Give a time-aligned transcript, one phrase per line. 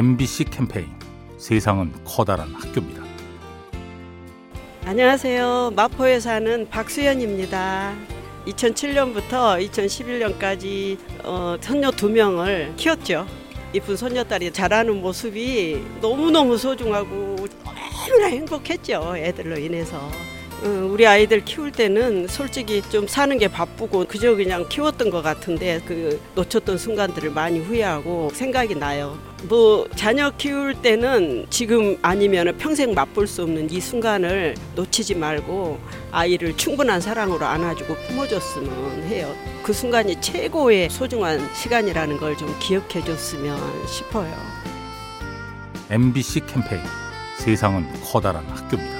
[0.00, 0.88] MBC 캠페인
[1.36, 3.02] 세상은 커다란 학교입니다.
[4.86, 5.74] 안녕하세요.
[5.76, 7.94] 마포에 사는 박수연입니다.
[8.46, 13.26] 2007년부터 2011년까지 어, 손녀 두 명을 키웠죠.
[13.74, 19.18] 이쁜 손녀딸이 자라는 모습이 너무너무 소중하고 너무나 행복했죠.
[19.18, 20.10] 애들로 인해서.
[20.62, 25.80] 어, 우리 아이들 키울 때는 솔직히 좀 사는 게 바쁘고 그저 그냥 키웠던 것 같은데
[25.86, 29.18] 그 놓쳤던 순간들을 많이 후회하고 생각이 나요.
[29.44, 35.78] 뭐 자녀 키울 때는 지금 아니면 평생 맛볼 수 없는 이 순간을 놓치지 말고
[36.12, 39.34] 아이를 충분한 사랑으로 안아주고 품어줬으면 해요.
[39.62, 44.32] 그 순간이 최고의 소중한 시간이라는 걸 좀 기억해 줬으면 싶어요.
[45.90, 46.80] MBC 캠페인
[47.38, 48.99] 세상은 커다란 학교입니다.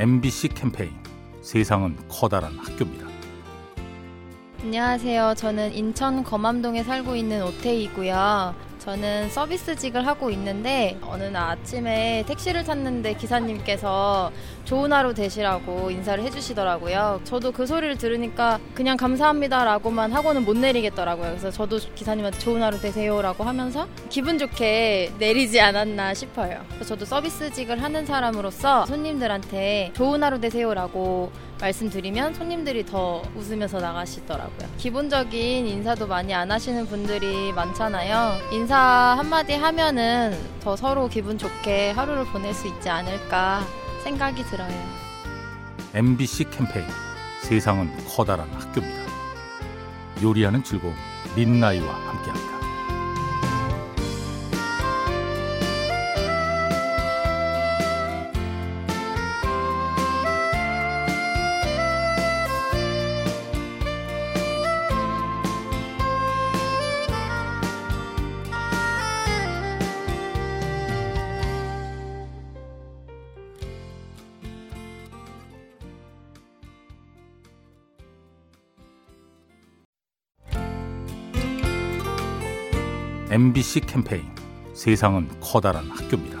[0.00, 0.92] MBC 캠페인
[1.42, 3.06] 세상은 커다란 학교입니다.
[4.62, 5.34] 안녕하세요.
[5.36, 8.54] 저는 인천 검암동에 살고 있는 오태이고요.
[8.80, 14.32] 저는 서비스직을 하고 있는데 어느 날 아침에 택시를 탔는데 기사님께서
[14.64, 17.20] 좋은 하루 되시라고 인사를 해주시더라고요.
[17.24, 21.28] 저도 그 소리를 들으니까 그냥 감사합니다라고만 하고는 못 내리겠더라고요.
[21.28, 26.64] 그래서 저도 기사님한테 좋은 하루 되세요라고 하면서 기분 좋게 내리지 않았나 싶어요.
[26.86, 34.68] 저도 서비스직을 하는 사람으로서 손님들한테 좋은 하루 되세요라고 말씀드리면 손님들이 더 웃으면서 나가시더라고요.
[34.78, 38.38] 기본적인 인사도 많이 안 하시는 분들이 많잖아요.
[38.52, 43.62] 인사 한마디 하면은 더 서로 기분 좋게 하루를 보낼 수 있지 않을까
[44.04, 44.72] 생각이 들어요.
[45.94, 46.86] MBC 캠페인
[47.42, 49.00] 세상은 커다란 학교입니다.
[50.22, 50.94] 요리하는 즐거움
[51.34, 52.59] 민나이와 함께합니다.
[83.30, 84.24] MBC 캠페인
[84.74, 86.38] 세상은 커다란 학교입니다.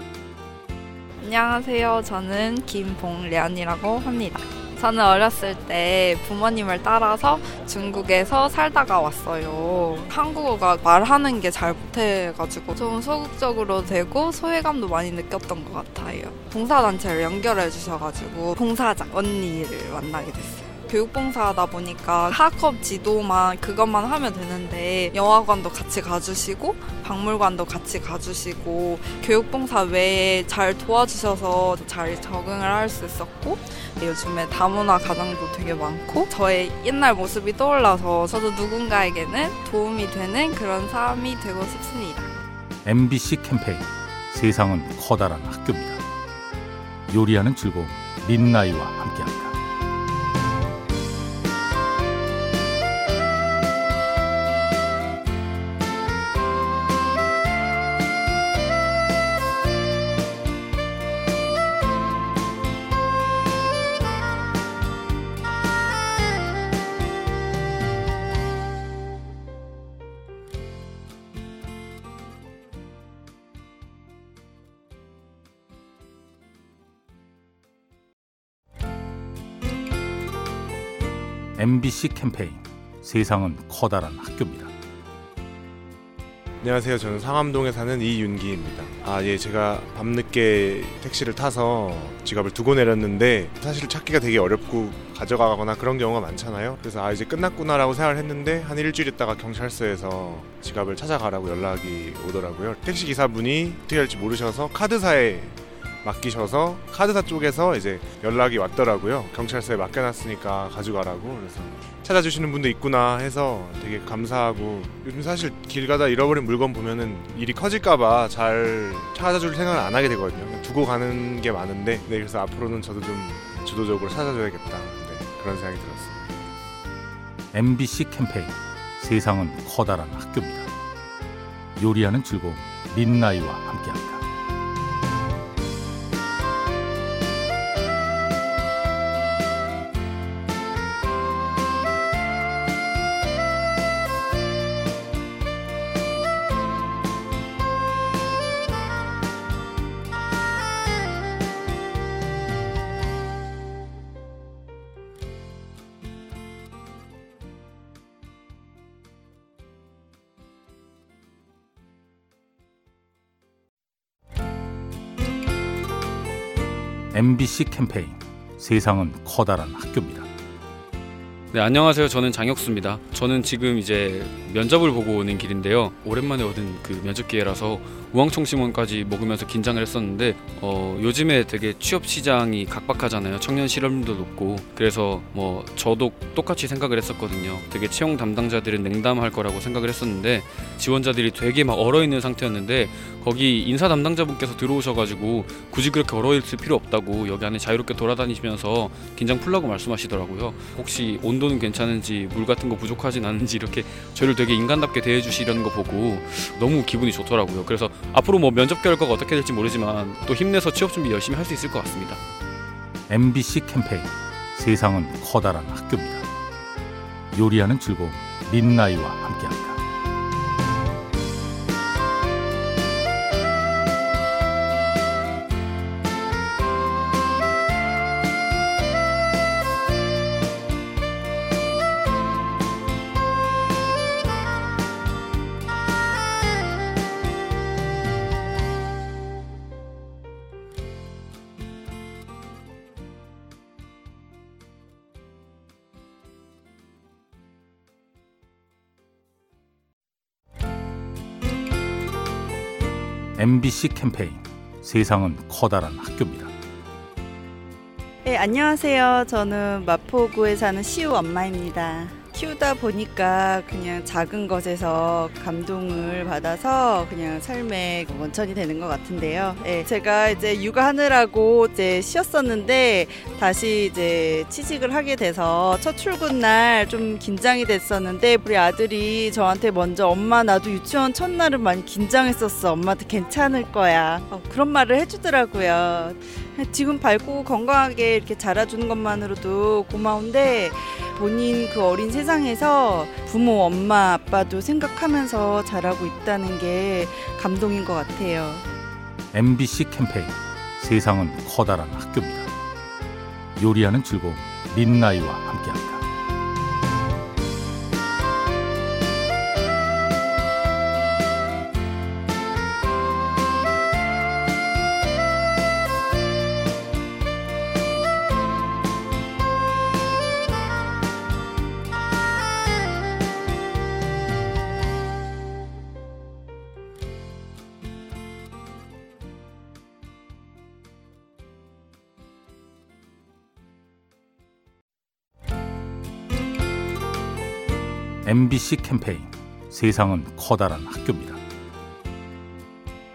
[1.22, 2.02] 안녕하세요.
[2.04, 4.40] 저는 김봉련이라고 합니다.
[4.80, 10.02] 저는 어렸을 때 부모님을 따라서 중국에서 살다가 왔어요.
[10.08, 16.22] 한국어가 말하는 게 잘 못해가지고 좀 소극적으로 되고 소외감도 많이 느꼈던 것 같아요.
[16.50, 20.69] 봉사단체를 연결해 주셔가지고 봉사자 언니를 만나게 됐어요.
[20.90, 26.74] 교육봉사하다 보니까 학업 지도만 그것만 하면 되는데 영화관도 같이 가주시고
[27.04, 33.56] 박물관도 같이 가주시고 교육봉사 외에 잘 도와주셔서 잘 적응을 할 수 있었고
[34.02, 41.38] 요즘에 다문화 가정도 되게 많고 저의 옛날 모습이 떠올라서 저도 누군가에게는 도움이 되는 그런 사람이
[41.40, 42.20] 되고 싶습니다.
[42.86, 43.78] MBC 캠페인
[44.34, 46.02] 세상은 커다란 학교입니다.
[47.14, 47.86] 요리하는 즐거움
[48.26, 49.49] 민나이와 함께합니다.
[81.60, 82.52] MBC 캠페인
[83.02, 84.66] 세상은 커다란 학교입니다.
[86.60, 86.96] 안녕하세요.
[86.96, 88.82] 저는 상암동에 사는 이윤기입니다.
[89.04, 95.98] 아, 예, 제가 밤늦게 택시를 타서 지갑을 두고 내렸는데 사실 찾기가 되게 어렵고 가져가거나 그런
[95.98, 96.78] 경우가 많잖아요.
[96.80, 102.76] 그래서 아, 이제 끝났구나라고 생각을 했는데 한 일주일 있다가 경찰서에서 지갑을 찾아가라고 연락이 오더라고요.
[102.86, 105.42] 택시 기사분이 어떻게 할지 모르셔서 카드사에
[106.04, 109.26] 맡기셔서 카드사 쪽에서 이제 연락이 왔더라고요.
[109.34, 111.36] 경찰서에 맡겨놨으니까 가져가라고.
[111.38, 111.60] 그래서
[112.02, 118.28] 찾아주시는 분도 있구나 해서 되게 감사하고 요즘 사실 길 가다 잃어버린 물건 보면은 일이 커질까봐
[118.28, 120.62] 잘 찾아줄 생각을 안 하게 되거든요.
[120.62, 123.16] 두고 가는 게 많은데 네, 그래서 앞으로는 저도 좀
[123.64, 124.78] 주도적으로 찾아줘야겠다.
[124.78, 126.20] 네, 그런 생각이 들었습니다.
[127.54, 128.46] MBC 캠페인
[129.02, 130.60] 세상은 커다란 학교입니다.
[131.82, 132.54] 요리하는 즐거움
[132.96, 134.19] 민나이와 함께합니다.
[167.12, 168.06] MBC 캠페인
[168.56, 170.22] 세상은 커다란 학교입니다.
[171.52, 172.06] 네, 안녕하세요.
[172.06, 173.00] 저는 장혁수입니다.
[173.14, 175.92] 저는 지금 이제 면접을 보고 오는 길인데요.
[176.04, 177.80] 오랜만에 얻은 그 면접 기회라서
[178.12, 183.38] 우황청심원까지 먹으면서 긴장을 했었는데 어, 요즘에 되게 취업 시장이 각박하잖아요.
[183.38, 187.56] 청년 실업률도 높고 그래서 뭐 저도 똑같이 생각을 했었거든요.
[187.70, 190.42] 되게 채용 담당자들은 냉담할 거라고 생각을 했었는데
[190.78, 192.88] 지원자들이 되게 막 얼어 있는 상태였는데
[193.24, 199.38] 거기 인사 담당자분께서 들어오셔가지고 굳이 그렇게 얼어 있을 필요 없다고 여기 안에 자유롭게 돌아다니시면서 긴장
[199.38, 200.54] 풀라고 말씀하시더라고요.
[200.78, 206.18] 혹시 온도는 괜찮은지 물 같은 거 부족하진 않은지 이렇게 저를 되게 인간답게 대해주시려는 거 보고
[206.58, 207.66] 너무 기분이 좋더라고요.
[207.66, 211.52] 그래서 앞으로 뭐 면접 결과가 어떻게 될지 모르지만 또 힘내서 취업 준비 열심히 할 수
[211.52, 212.16] 있을 것 같습니다.
[213.10, 214.00] MBC 캠페인
[214.56, 216.20] 세상은 커다란 학교입니다.
[217.38, 218.10] 요리하는 즐거움
[218.52, 219.79] 민나이와 함께합니다.
[253.40, 254.32] MBC 캠페인
[254.82, 256.46] 세상은 커다란 학교입니다.
[258.22, 259.24] 네, 안녕하세요.
[259.28, 262.19] 저는 마포구에 사는 시우 엄마입니다.
[262.40, 269.54] 키우다 보니까 그냥 작은 것에서 감동을 받아서 그냥 삶의 원천이 되는 것 같은데요.
[269.62, 277.18] 네, 제가 이제 육아하느라고 이제 쉬었었는데 다시 이제 취직을 하게 돼서 첫 출근 날 좀
[277.18, 282.72] 긴장이 됐었는데 우리 아들이 저한테 먼저 엄마 나도 유치원 첫날은 많이 긴장했었어.
[282.72, 284.18] 엄마도 괜찮을 거야.
[284.30, 286.14] 어, 그런 말을 해주더라고요.
[286.72, 290.70] 지금 밝고 건강하게 이렇게 자라주는 것만으로도 고마운데
[291.18, 297.06] 본인 그 어린 세상에서 부모, 엄마, 아빠도 생각하면서 자라고 있다는 게
[297.38, 298.50] 감동인 것 같아요.
[299.34, 300.26] MBC 캠페인
[300.82, 302.40] 세상은 커다란 학교입니다.
[303.62, 304.34] 요리하는 즐거움
[304.74, 305.99] 민나이와 함께합니다.
[338.30, 339.18] MBC 캠페인
[339.70, 341.34] 세상은 커다란 학교입니다.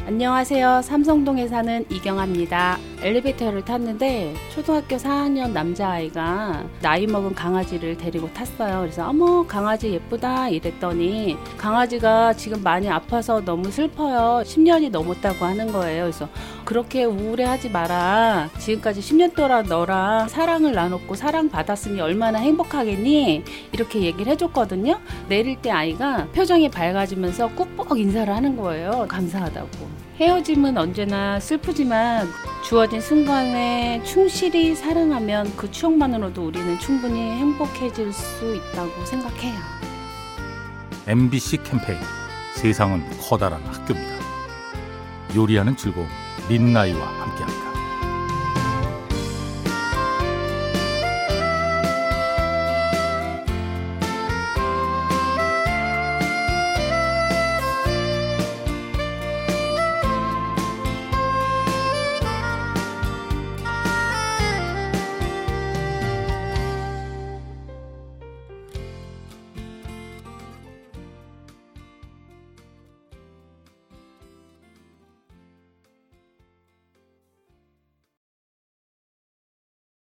[0.06, 0.82] 안녕하세요.
[0.82, 2.78] 삼성동에 사는 이경아입니다.
[3.02, 8.82] 엘리베이터를 탔는데 초등학교 4학년 남자아이가 나이 먹은 강아지를 데리고 탔어요.
[8.82, 14.44] 그래서 어머 강아지 예쁘다 이랬더니 강아지가 지금 많이 아파서 너무 슬퍼요.
[14.46, 16.04] 10년이 넘었다고 하는 거예요.
[16.04, 16.28] 그래서
[16.64, 18.50] 그렇게 우울해하지 마라.
[18.60, 23.44] 지금까지 10년 동안 너랑 사랑을 나눴고 사랑 받았으니 얼마나 행복하겠니?
[23.72, 25.00] 이렇게 얘기를 해줬거든요.
[25.30, 29.06] 내릴 때 아이가 표정이 밝아지면서 꾹꾹 인사를 하는 거예요.
[29.08, 30.05] 감사하다고.
[30.20, 32.30] 헤어짐은 언제나 슬프지만
[32.64, 39.60] 주어진 순간에 충실히 사랑하면 그 추억만으로도 우리는 충분히 행복해질 수 있다고 생각해요.
[41.06, 42.00] MBC 캠페인
[42.56, 44.16] 세상은 커다란 학교입니다.
[45.36, 46.08] 요리하는 즐거움
[46.48, 47.55] 민나이와 함께합니다.